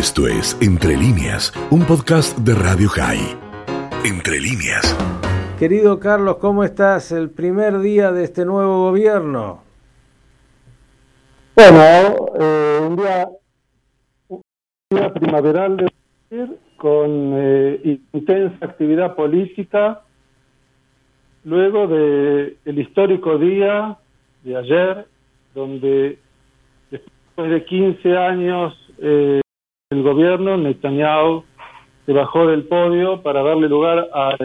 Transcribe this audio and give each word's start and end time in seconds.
Esto 0.00 0.26
es 0.26 0.56
Entre 0.62 0.96
líneas, 0.96 1.52
un 1.70 1.84
podcast 1.84 2.38
de 2.38 2.54
Radio 2.54 2.88
High. 2.88 3.36
Entre 4.02 4.40
líneas. 4.40 4.96
Querido 5.58 6.00
Carlos, 6.00 6.38
¿cómo 6.38 6.64
estás? 6.64 7.12
El 7.12 7.28
primer 7.28 7.80
día 7.80 8.10
de 8.10 8.24
este 8.24 8.46
nuevo 8.46 8.84
gobierno. 8.84 9.62
Bueno, 11.54 12.16
eh, 12.40 12.80
un, 12.80 12.96
día, 12.96 13.28
un 14.28 14.40
día 14.90 15.12
primaveral 15.12 15.76
de 15.76 16.48
con 16.78 17.32
eh, 17.34 18.00
intensa 18.14 18.64
actividad 18.64 19.14
política, 19.14 20.00
luego 21.44 21.88
de 21.88 22.56
el 22.64 22.78
histórico 22.78 23.36
día 23.36 23.98
de 24.44 24.56
ayer, 24.56 25.06
donde 25.54 26.18
después 26.90 27.50
de 27.50 27.64
15 27.66 28.16
años 28.16 28.74
eh, 28.96 29.42
el 29.90 30.04
gobierno, 30.04 30.56
Netanyahu 30.56 31.42
se 32.06 32.12
bajó 32.12 32.46
del 32.46 32.62
podio 32.62 33.22
para 33.22 33.42
darle 33.42 33.68
lugar 33.68 34.08
a, 34.14 34.36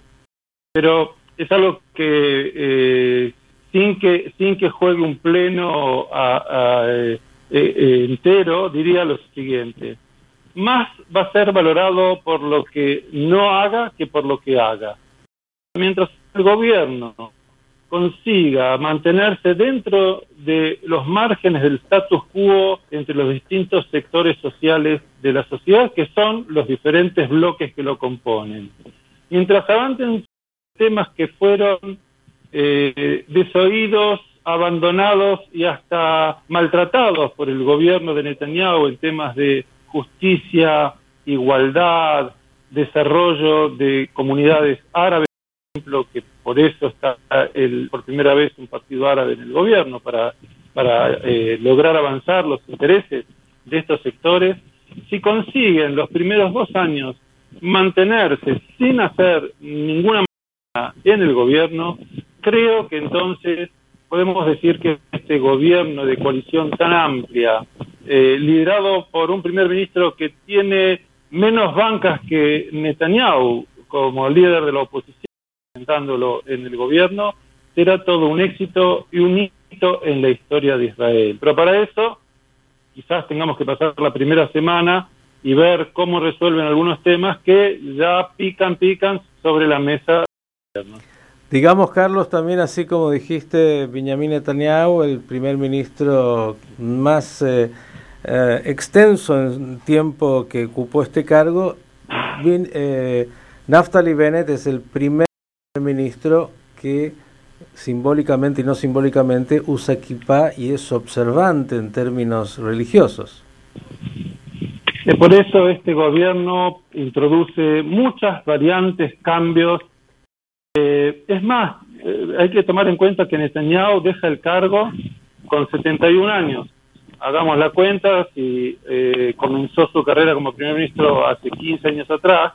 pero 0.74 1.14
es 1.38 1.50
algo 1.52 1.82
que 1.94 2.52
eh, 2.52 3.32
sin 3.70 3.96
que 4.00 4.34
sin 4.36 4.56
que 4.58 4.70
juegue 4.70 5.02
un 5.02 5.18
pleno 5.18 6.08
a, 6.12 6.36
a, 6.50 6.90
eh, 6.90 7.20
entero 7.50 8.68
diría 8.70 9.04
lo 9.04 9.18
siguiente: 9.34 9.96
más 10.56 10.88
va 11.14 11.22
a 11.22 11.32
ser 11.32 11.52
valorado 11.52 12.20
por 12.24 12.42
lo 12.42 12.64
que 12.64 13.06
no 13.12 13.50
haga 13.50 13.92
que 13.96 14.08
por 14.08 14.24
lo 14.24 14.38
que 14.38 14.58
haga. 14.58 14.96
Mientras 15.76 16.10
el 16.34 16.42
gobierno 16.42 17.14
consiga 17.88 18.76
mantenerse 18.76 19.54
dentro 19.54 20.24
de 20.38 20.80
los 20.82 21.06
márgenes 21.06 21.62
del 21.62 21.76
status 21.84 22.24
quo 22.32 22.80
entre 22.90 23.14
los 23.14 23.32
distintos 23.32 23.86
sectores 23.92 24.36
sociales 24.38 25.00
de 25.22 25.32
la 25.32 25.44
sociedad, 25.44 25.92
que 25.92 26.06
son 26.16 26.46
los 26.48 26.66
diferentes 26.66 27.28
bloques 27.28 27.72
que 27.74 27.84
lo 27.84 27.96
componen. 27.96 28.72
Mientras 29.30 29.70
avancen 29.70 30.24
temas 30.76 31.08
que 31.10 31.28
fueron 31.28 31.98
eh, 32.52 33.24
desoídos, 33.28 34.20
abandonados 34.42 35.40
y 35.52 35.64
hasta 35.64 36.42
maltratados 36.48 37.32
por 37.32 37.48
el 37.48 37.62
gobierno 37.62 38.12
de 38.12 38.24
Netanyahu 38.24 38.88
en 38.88 38.96
temas 38.96 39.36
de 39.36 39.64
justicia, 39.86 40.94
igualdad, 41.26 42.32
desarrollo 42.70 43.70
de 43.70 44.10
comunidades 44.12 44.80
árabes, 44.92 45.28
ejemplo, 45.72 46.06
que 46.12 46.22
por 46.42 46.58
eso 46.58 46.88
está 46.88 47.16
el, 47.54 47.88
por 47.88 48.04
primera 48.04 48.34
vez 48.34 48.52
un 48.58 48.66
partido 48.66 49.08
árabe 49.08 49.34
en 49.34 49.42
el 49.42 49.52
gobierno, 49.52 50.00
para, 50.00 50.34
para 50.74 51.14
eh, 51.22 51.56
lograr 51.60 51.96
avanzar 51.96 52.44
los 52.44 52.60
intereses 52.68 53.24
de 53.64 53.78
estos 53.78 54.02
sectores, 54.02 54.56
si 55.08 55.20
consiguen 55.20 55.94
los 55.94 56.10
primeros 56.10 56.52
dos 56.52 56.74
años 56.74 57.16
mantenerse 57.60 58.60
sin 58.76 59.00
hacer 59.00 59.52
ninguna 59.60 60.24
en 61.04 61.22
el 61.22 61.32
gobierno, 61.34 61.98
creo 62.40 62.88
que 62.88 62.98
entonces 62.98 63.70
podemos 64.08 64.44
decir 64.46 64.80
que 64.80 64.98
este 65.12 65.38
gobierno 65.38 66.04
de 66.04 66.16
coalición 66.16 66.70
tan 66.72 66.92
amplia, 66.92 67.64
eh, 68.06 68.36
liderado 68.40 69.06
por 69.10 69.30
un 69.30 69.40
primer 69.40 69.68
ministro 69.68 70.14
que 70.16 70.30
tiene 70.44 71.02
menos 71.30 71.74
bancas 71.74 72.20
que 72.28 72.68
Netanyahu 72.72 73.66
como 73.86 74.28
líder 74.28 74.64
de 74.64 74.72
la 74.72 74.80
oposición, 74.80 75.24
presentándolo 75.72 76.42
en 76.46 76.66
el 76.66 76.76
gobierno, 76.76 77.34
será 77.76 78.04
todo 78.04 78.26
un 78.26 78.40
éxito 78.40 79.06
y 79.12 79.20
un 79.20 79.38
hito 79.38 80.04
en 80.04 80.22
la 80.22 80.30
historia 80.30 80.76
de 80.76 80.86
Israel. 80.86 81.36
Pero 81.38 81.54
para 81.54 81.80
eso 81.82 82.18
quizás 82.94 83.28
tengamos 83.28 83.56
que 83.56 83.64
pasar 83.64 83.94
la 83.98 84.12
primera 84.12 84.48
semana 84.48 85.08
y 85.44 85.54
ver 85.54 85.90
cómo 85.92 86.18
resuelven 86.18 86.66
algunos 86.66 87.00
temas 87.02 87.38
que 87.38 87.80
ya 87.96 88.30
pican, 88.36 88.76
pican 88.76 89.20
sobre 89.42 89.68
la 89.68 89.78
mesa. 89.78 90.24
Digamos, 91.52 91.92
Carlos, 91.92 92.28
también 92.28 92.58
así 92.58 92.84
como 92.84 93.12
dijiste, 93.12 93.86
Benjamin 93.86 94.30
Netanyahu, 94.30 95.04
el 95.04 95.20
primer 95.20 95.56
ministro 95.56 96.56
más 96.78 97.42
eh, 97.42 97.70
eh, 98.24 98.62
extenso 98.64 99.40
en 99.40 99.78
tiempo 99.78 100.48
que 100.48 100.64
ocupó 100.64 101.04
este 101.04 101.24
cargo, 101.24 101.76
bien, 102.42 102.68
eh, 102.74 103.28
Naftali 103.68 104.14
Bennett 104.14 104.48
es 104.48 104.66
el 104.66 104.80
primer 104.80 105.26
ministro 105.80 106.50
que 106.82 107.12
simbólicamente 107.74 108.62
y 108.62 108.64
no 108.64 108.74
simbólicamente 108.74 109.62
usa 109.64 110.00
kippah 110.00 110.54
y 110.58 110.72
es 110.72 110.90
observante 110.90 111.76
en 111.76 111.92
términos 111.92 112.58
religiosos. 112.58 113.44
Por 115.20 115.32
eso 115.32 115.68
este 115.68 115.94
gobierno 115.94 116.80
introduce 116.94 117.84
muchas 117.84 118.44
variantes, 118.44 119.14
cambios. 119.22 119.80
Eh, 120.76 121.22
es 121.28 121.40
más, 121.40 121.76
eh, 122.04 122.34
hay 122.36 122.50
que 122.50 122.64
tomar 122.64 122.88
en 122.88 122.96
cuenta 122.96 123.28
que 123.28 123.38
Netanyahu 123.38 124.00
deja 124.02 124.26
el 124.26 124.40
cargo 124.40 124.90
con 125.46 125.70
71 125.70 126.28
años. 126.28 126.68
Hagamos 127.20 127.56
la 127.58 127.70
cuenta, 127.70 128.26
si 128.34 128.76
eh, 128.88 129.34
comenzó 129.36 129.86
su 129.92 130.02
carrera 130.02 130.34
como 130.34 130.52
primer 130.52 130.74
ministro 130.74 131.28
hace 131.28 131.48
15 131.48 131.86
años 131.86 132.10
atrás, 132.10 132.54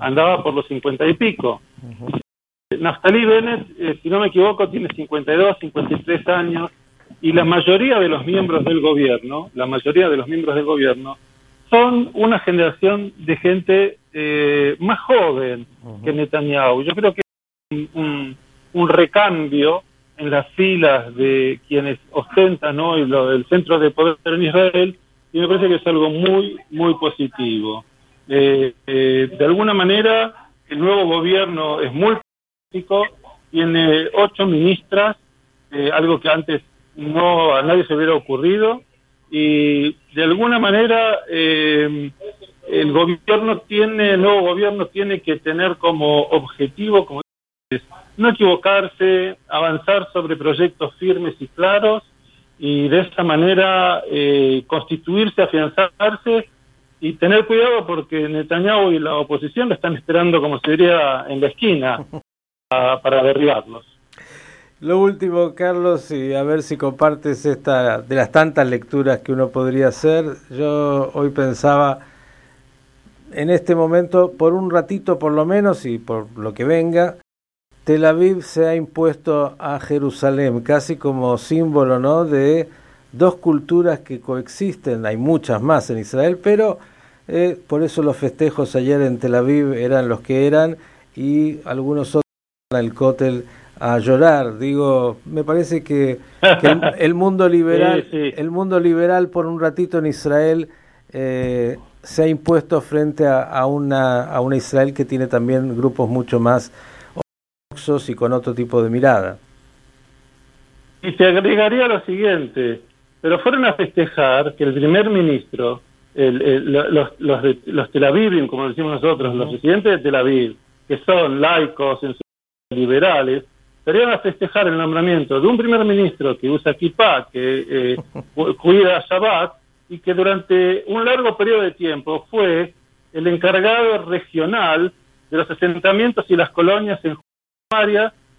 andaba 0.00 0.42
por 0.42 0.52
los 0.52 0.66
50 0.66 1.06
y 1.06 1.14
pico. 1.14 1.60
Uh 1.80 2.06
-huh. 2.06 2.20
Naftali 2.80 3.24
Bennett, 3.24 3.66
eh, 3.78 3.98
si 4.02 4.10
no 4.10 4.18
me 4.18 4.26
equivoco, 4.26 4.68
tiene 4.68 4.88
52, 4.88 5.56
53 5.60 6.26
años 6.26 6.72
y 7.20 7.32
la 7.32 7.44
mayoría 7.44 8.00
de 8.00 8.08
los 8.08 8.26
miembros 8.26 8.64
del 8.64 8.80
gobierno, 8.80 9.50
la 9.54 9.66
mayoría 9.66 10.08
de 10.08 10.16
los 10.16 10.26
miembros 10.26 10.56
del 10.56 10.64
gobierno, 10.64 11.18
son 11.70 12.10
una 12.14 12.40
generación 12.40 13.12
de 13.16 13.36
gente 13.36 13.98
eh, 14.12 14.74
más 14.80 14.98
joven 15.00 15.66
uh 15.84 15.88
-huh. 15.88 16.04
que 16.04 16.12
Netanyahu. 16.12 16.82
Yo 16.82 16.94
creo 16.96 17.14
que 17.14 17.20
un, 17.70 18.36
un 18.72 18.88
recambio 18.88 19.84
en 20.16 20.30
las 20.30 20.48
filas 20.54 21.14
de 21.14 21.60
quienes 21.68 21.98
ostentan 22.10 22.80
hoy 22.80 23.06
lo, 23.06 23.32
el 23.32 23.46
centro 23.46 23.78
de 23.78 23.92
poder 23.92 24.16
en 24.24 24.42
Israel 24.42 24.98
y 25.32 25.38
me 25.38 25.46
parece 25.46 25.68
que 25.68 25.76
es 25.76 25.86
algo 25.86 26.10
muy, 26.10 26.56
muy 26.70 26.94
positivo. 26.94 27.84
Eh, 28.28 28.74
eh, 28.86 29.30
de 29.38 29.44
alguna 29.44 29.72
manera, 29.72 30.50
el 30.68 30.80
nuevo 30.80 31.06
gobierno 31.06 31.80
es 31.80 31.92
muy 31.92 32.16
político, 32.70 33.06
tiene 33.52 34.08
ocho 34.14 34.46
ministras, 34.46 35.16
eh, 35.70 35.90
algo 35.92 36.18
que 36.18 36.28
antes 36.28 36.62
no 36.96 37.54
a 37.54 37.62
nadie 37.62 37.86
se 37.86 37.94
hubiera 37.94 38.14
ocurrido, 38.14 38.82
y 39.30 39.96
de 40.12 40.24
alguna 40.24 40.58
manera 40.58 41.20
el 41.28 42.12
gobierno 42.92 43.58
tiene, 43.60 44.14
el 44.14 44.22
nuevo 44.22 44.40
gobierno 44.40 44.86
tiene 44.86 45.20
que 45.20 45.36
tener 45.36 45.76
como 45.76 46.22
objetivo, 46.22 47.06
como 47.06 47.20
no 48.16 48.30
equivocarse, 48.30 49.38
avanzar 49.48 50.08
sobre 50.12 50.36
proyectos 50.36 50.94
firmes 50.96 51.34
y 51.38 51.46
claros 51.48 52.02
y 52.58 52.88
de 52.88 53.00
esa 53.00 53.22
manera 53.22 54.02
eh, 54.10 54.64
constituirse, 54.66 55.42
afianzarse 55.42 56.48
y 57.00 57.14
tener 57.14 57.46
cuidado 57.46 57.86
porque 57.86 58.28
Netanyahu 58.28 58.90
y 58.90 58.98
la 58.98 59.14
oposición 59.14 59.68
lo 59.68 59.74
están 59.74 59.94
esperando, 59.94 60.40
como 60.40 60.58
se 60.58 60.72
diría, 60.72 61.24
en 61.28 61.40
la 61.40 61.46
esquina 61.46 62.04
para 62.68 63.22
derribarlos. 63.22 63.86
Lo 64.80 64.98
último, 64.98 65.54
Carlos, 65.54 66.10
y 66.10 66.34
a 66.34 66.42
ver 66.42 66.62
si 66.62 66.76
compartes 66.76 67.46
esta 67.46 68.00
de 68.00 68.14
las 68.16 68.32
tantas 68.32 68.68
lecturas 68.68 69.20
que 69.20 69.32
uno 69.32 69.48
podría 69.50 69.88
hacer. 69.88 70.24
Yo 70.50 71.10
hoy 71.14 71.30
pensaba 71.30 72.00
en 73.32 73.50
este 73.50 73.74
momento, 73.74 74.32
por 74.32 74.54
un 74.54 74.70
ratito 74.70 75.18
por 75.18 75.32
lo 75.32 75.46
menos 75.46 75.86
y 75.86 75.98
por 75.98 76.26
lo 76.36 76.52
que 76.52 76.64
venga, 76.64 77.16
Tel 77.84 78.04
Aviv 78.04 78.42
se 78.42 78.66
ha 78.66 78.74
impuesto 78.74 79.54
a 79.58 79.80
Jerusalén 79.80 80.60
casi 80.60 80.96
como 80.96 81.38
símbolo 81.38 81.98
¿no? 81.98 82.24
de 82.24 82.68
dos 83.12 83.36
culturas 83.36 84.00
que 84.00 84.20
coexisten, 84.20 85.06
hay 85.06 85.16
muchas 85.16 85.60
más 85.62 85.90
en 85.90 85.98
Israel, 85.98 86.38
pero 86.42 86.78
eh, 87.26 87.58
por 87.66 87.82
eso 87.82 88.02
los 88.02 88.16
festejos 88.16 88.76
ayer 88.76 89.00
en 89.00 89.18
Tel 89.18 89.34
Aviv 89.34 89.72
eran 89.72 90.08
los 90.08 90.20
que 90.20 90.46
eran 90.46 90.76
y 91.16 91.58
algunos 91.64 92.10
otros 92.10 92.24
el 92.70 92.94
cótel 92.94 93.46
a 93.80 93.98
llorar. 93.98 94.58
Digo, 94.58 95.16
me 95.24 95.42
parece 95.42 95.82
que, 95.82 96.20
el, 96.98 97.14
mundo 97.14 97.48
liberal, 97.48 98.06
el 98.12 98.50
mundo 98.50 98.78
liberal 98.78 99.28
por 99.28 99.46
un 99.46 99.58
ratito 99.58 99.98
en 99.98 100.06
Israel 100.06 100.68
eh, 101.12 101.78
se 102.02 102.22
ha 102.22 102.26
impuesto 102.28 102.80
frente 102.80 103.26
a, 103.26 103.42
a, 103.42 103.66
una, 103.66 104.24
a 104.24 104.40
una 104.40 104.56
Israel 104.56 104.92
que 104.94 105.04
tiene 105.04 105.26
también 105.26 105.76
grupos 105.76 106.08
mucho 106.08 106.38
más 106.38 106.70
y 107.88 108.14
con 108.14 108.32
otro 108.32 108.54
tipo 108.54 108.82
de 108.82 108.90
mirada. 108.90 109.38
Y 111.02 111.12
te 111.12 111.26
agregaría 111.26 111.88
lo 111.88 112.00
siguiente, 112.00 112.82
pero 113.20 113.38
fueron 113.38 113.64
a 113.64 113.74
festejar 113.74 114.54
que 114.54 114.64
el 114.64 114.74
primer 114.74 115.08
ministro, 115.08 115.80
los, 116.14 117.12
los, 117.18 117.42
de, 117.42 117.58
los 117.66 117.90
Tel 117.90 118.04
Aviv, 118.04 118.46
como 118.46 118.68
decimos 118.68 119.00
nosotros, 119.00 119.34
los 119.34 119.50
residentes 119.50 119.92
de 119.92 119.98
Tel 119.98 120.14
Aviv, 120.14 120.56
que 120.86 120.98
son 120.98 121.40
laicos, 121.40 122.00
liberales, 122.70 123.44
serían 123.84 124.10
a 124.10 124.18
festejar 124.18 124.68
el 124.68 124.76
nombramiento 124.76 125.40
de 125.40 125.48
un 125.48 125.56
primer 125.56 125.84
ministro 125.84 126.36
que 126.38 126.50
usa 126.50 126.74
kippah, 126.74 127.28
que 127.32 127.64
eh, 127.68 127.96
cuida 128.60 129.04
Shabbat, 129.08 129.54
y 129.88 129.98
que 129.98 130.14
durante 130.14 130.84
un 130.86 131.04
largo 131.04 131.36
periodo 131.36 131.62
de 131.62 131.72
tiempo 131.72 132.26
fue 132.30 132.74
el 133.12 133.26
encargado 133.26 134.04
regional 134.04 134.92
de 135.30 135.36
los 135.36 135.50
asentamientos 135.50 136.26
y 136.28 136.36
las 136.36 136.50
colonias 136.50 137.04
en 137.04 137.16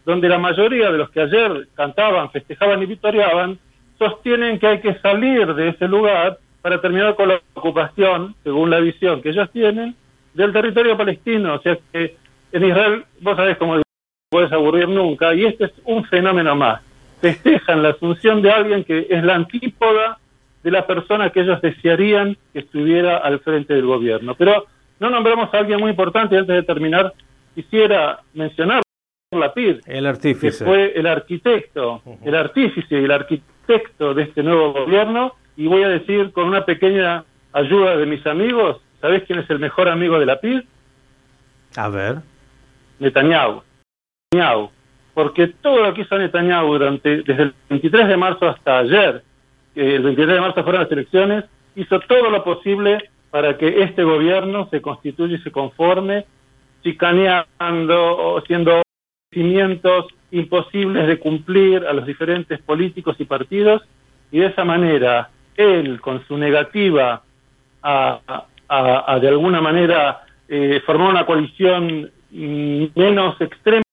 donde 0.05 0.27
la 0.27 0.37
mayoría 0.37 0.91
de 0.91 0.97
los 0.97 1.09
que 1.09 1.21
ayer 1.21 1.69
cantaban, 1.73 2.29
festejaban 2.31 2.83
y 2.83 2.85
victoriaban, 2.85 3.57
sostienen 3.97 4.59
que 4.59 4.67
hay 4.67 4.81
que 4.81 4.95
salir 4.95 5.53
de 5.53 5.69
ese 5.69 5.87
lugar 5.87 6.37
para 6.61 6.81
terminar 6.81 7.15
con 7.15 7.29
la 7.29 7.39
ocupación, 7.53 8.35
según 8.43 8.69
la 8.69 8.81
visión 8.81 9.21
que 9.21 9.29
ellos 9.29 9.49
tienen, 9.53 9.95
del 10.33 10.51
territorio 10.51 10.97
palestino. 10.97 11.53
O 11.53 11.61
sea 11.61 11.77
que 11.93 12.17
en 12.51 12.65
Israel, 12.65 13.05
vos 13.21 13.37
sabés 13.37 13.57
cómo 13.57 13.77
no 13.77 13.81
puedes 14.29 14.51
aburrir 14.51 14.89
nunca, 14.89 15.33
y 15.33 15.45
este 15.45 15.65
es 15.65 15.71
un 15.85 16.03
fenómeno 16.03 16.53
más. 16.57 16.81
Festejan 17.21 17.83
la 17.83 17.91
asunción 17.91 18.41
de 18.41 18.51
alguien 18.51 18.83
que 18.83 19.07
es 19.09 19.23
la 19.23 19.35
antípoda 19.35 20.19
de 20.61 20.71
la 20.71 20.85
persona 20.85 21.29
que 21.29 21.39
ellos 21.39 21.61
desearían 21.61 22.35
que 22.51 22.59
estuviera 22.59 23.15
al 23.19 23.39
frente 23.39 23.75
del 23.75 23.85
gobierno. 23.85 24.35
Pero 24.35 24.65
no 24.99 25.09
nombramos 25.09 25.53
a 25.53 25.57
alguien 25.57 25.79
muy 25.79 25.91
importante, 25.91 26.37
antes 26.37 26.53
de 26.53 26.63
terminar, 26.63 27.13
quisiera 27.55 28.19
mencionar 28.33 28.81
Lapid, 29.39 29.79
el 29.85 30.05
artífice. 30.07 30.65
que 30.65 30.69
fue 30.69 30.91
el 30.93 31.07
arquitecto, 31.07 32.01
el 32.21 32.35
artífice 32.35 32.99
y 32.99 33.05
el 33.05 33.11
arquitecto 33.11 34.13
de 34.13 34.23
este 34.23 34.43
nuevo 34.43 34.73
gobierno, 34.73 35.35
y 35.55 35.67
voy 35.67 35.83
a 35.83 35.87
decir 35.87 36.33
con 36.33 36.49
una 36.49 36.65
pequeña 36.65 37.23
ayuda 37.53 37.95
de 37.95 38.05
mis 38.05 38.25
amigos, 38.27 38.81
¿sabés 38.99 39.23
quién 39.23 39.39
es 39.39 39.49
el 39.49 39.59
mejor 39.59 39.87
amigo 39.87 40.19
de 40.19 40.25
Lapid? 40.25 40.61
A 41.77 41.87
ver. 41.87 42.17
Netanyahu. 42.99 43.61
Netanyahu. 44.33 44.69
Porque 45.13 45.47
todo 45.47 45.81
lo 45.81 45.93
que 45.93 46.01
hizo 46.01 46.17
Netanyahu 46.17 46.73
durante, 46.73 47.23
desde 47.23 47.43
el 47.43 47.53
23 47.69 48.09
de 48.09 48.17
marzo 48.17 48.49
hasta 48.49 48.79
ayer, 48.79 49.23
el 49.75 50.03
23 50.03 50.35
de 50.35 50.41
marzo 50.41 50.63
fueron 50.63 50.83
las 50.83 50.91
elecciones, 50.91 51.45
hizo 51.77 52.01
todo 52.01 52.29
lo 52.29 52.43
posible 52.43 53.09
para 53.29 53.57
que 53.57 53.81
este 53.83 54.03
gobierno 54.03 54.67
se 54.69 54.81
constituya 54.81 55.37
y 55.37 55.41
se 55.41 55.51
conforme, 55.51 56.25
chicaneando 56.83 58.17
o 58.17 58.41
siendo 59.31 60.07
imposibles 60.31 61.07
de 61.07 61.17
cumplir 61.17 61.85
a 61.85 61.93
los 61.93 62.05
diferentes 62.05 62.59
políticos 62.61 63.15
y 63.19 63.25
partidos 63.25 63.81
y 64.31 64.39
de 64.39 64.47
esa 64.47 64.65
manera 64.65 65.29
él 65.55 66.01
con 66.01 66.25
su 66.27 66.37
negativa 66.37 67.21
a, 67.81 68.19
a, 68.67 69.19
de 69.19 69.27
alguna 69.29 69.61
manera 69.61 70.21
eh, 70.47 70.81
formar 70.85 71.09
una 71.09 71.25
coalición 71.25 72.11
menos 72.31 73.39
extrema 73.41 73.83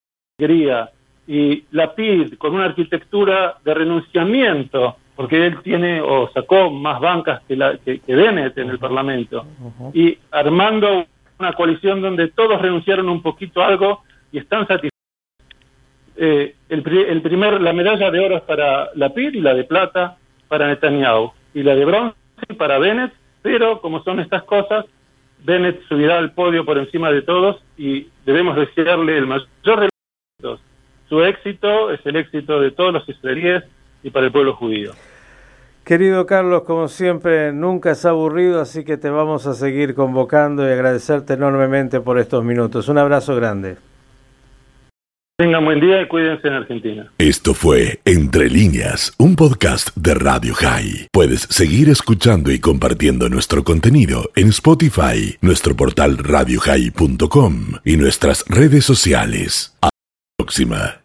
y 1.26 1.64
la 1.72 1.94
PID 1.94 2.34
con 2.34 2.54
una 2.54 2.66
arquitectura 2.66 3.58
de 3.64 3.74
renunciamiento 3.74 4.96
porque 5.14 5.46
él 5.46 5.58
tiene 5.62 6.00
o 6.00 6.30
sacó 6.32 6.70
más 6.70 7.00
bancas 7.00 7.42
que, 7.46 7.56
la, 7.56 7.76
que, 7.78 8.00
Bennett 8.06 8.58
en 8.58 8.70
el 8.70 8.78
Parlamento 8.78 9.46
y 9.92 10.18
armando 10.32 11.06
una 11.38 11.52
coalición 11.52 12.00
donde 12.00 12.28
todos 12.28 12.60
renunciaron 12.60 13.08
un 13.08 13.22
poquito 13.22 13.62
a 13.62 13.68
algo 13.68 14.02
y 14.32 14.38
están 14.38 14.66
satisfechos 14.66 14.97
eh, 16.20 16.56
el, 16.68 16.82
el, 17.08 17.22
primer, 17.22 17.60
la 17.60 17.72
medalla 17.72 18.10
de 18.10 18.18
oro 18.18 18.36
es 18.36 18.42
para 18.42 18.88
la 18.94 19.14
PIR 19.14 19.36
y 19.36 19.40
la 19.40 19.54
de 19.54 19.64
plata 19.64 20.16
para 20.48 20.66
Netanyahu. 20.66 21.32
Y 21.54 21.62
la 21.62 21.76
de 21.76 21.84
bronce 21.84 22.16
para 22.58 22.78
Bennett, 22.78 23.12
pero 23.40 23.80
como 23.80 24.02
son 24.02 24.18
estas 24.20 24.42
cosas, 24.42 24.84
Bennett 25.44 25.80
subirá 25.88 26.18
al 26.18 26.32
podio 26.32 26.64
por 26.64 26.78
encima 26.78 27.10
de 27.12 27.22
todos 27.22 27.62
y 27.76 28.08
debemos 28.26 28.56
desearle 28.56 29.16
el 29.16 29.26
mayor 29.26 29.80
de 29.80 30.58
Su 31.08 31.22
éxito 31.22 31.92
es 31.92 32.04
el 32.04 32.16
éxito 32.16 32.60
de 32.60 32.72
todos 32.72 32.92
los 32.92 33.08
israelíes 33.08 33.62
y 34.02 34.10
para 34.10 34.26
el 34.26 34.32
pueblo 34.32 34.54
judío. 34.54 34.92
Querido 35.84 36.26
Carlos, 36.26 36.64
como 36.64 36.88
siempre, 36.88 37.52
nunca 37.52 37.92
es 37.92 38.04
aburrido, 38.04 38.60
así 38.60 38.84
que 38.84 38.98
te 38.98 39.08
vamos 39.08 39.46
a 39.46 39.54
seguir 39.54 39.94
convocando 39.94 40.68
y 40.68 40.72
agradecerte 40.72 41.34
enormemente 41.34 42.00
por 42.00 42.18
estos 42.18 42.44
minutos. 42.44 42.88
Un 42.88 42.98
abrazo 42.98 43.34
grande. 43.36 43.76
Tengan 45.40 45.64
buen 45.64 45.78
día 45.78 46.02
y 46.02 46.08
cuídense 46.08 46.48
en 46.48 46.54
Argentina. 46.54 47.12
Esto 47.16 47.54
fue 47.54 48.00
Entre 48.04 48.50
líneas, 48.50 49.12
un 49.18 49.36
podcast 49.36 49.96
de 49.96 50.14
Radio 50.14 50.52
High. 50.52 51.06
Puedes 51.12 51.42
seguir 51.42 51.88
escuchando 51.90 52.50
y 52.50 52.58
compartiendo 52.58 53.28
nuestro 53.28 53.62
contenido 53.62 54.32
en 54.34 54.48
Spotify, 54.48 55.36
nuestro 55.40 55.76
portal 55.76 56.18
radiohigh.com 56.18 57.54
y 57.84 57.96
nuestras 57.96 58.44
redes 58.48 58.84
sociales. 58.84 59.76
Hasta 59.80 59.94
la 59.94 60.44
próxima. 60.44 61.02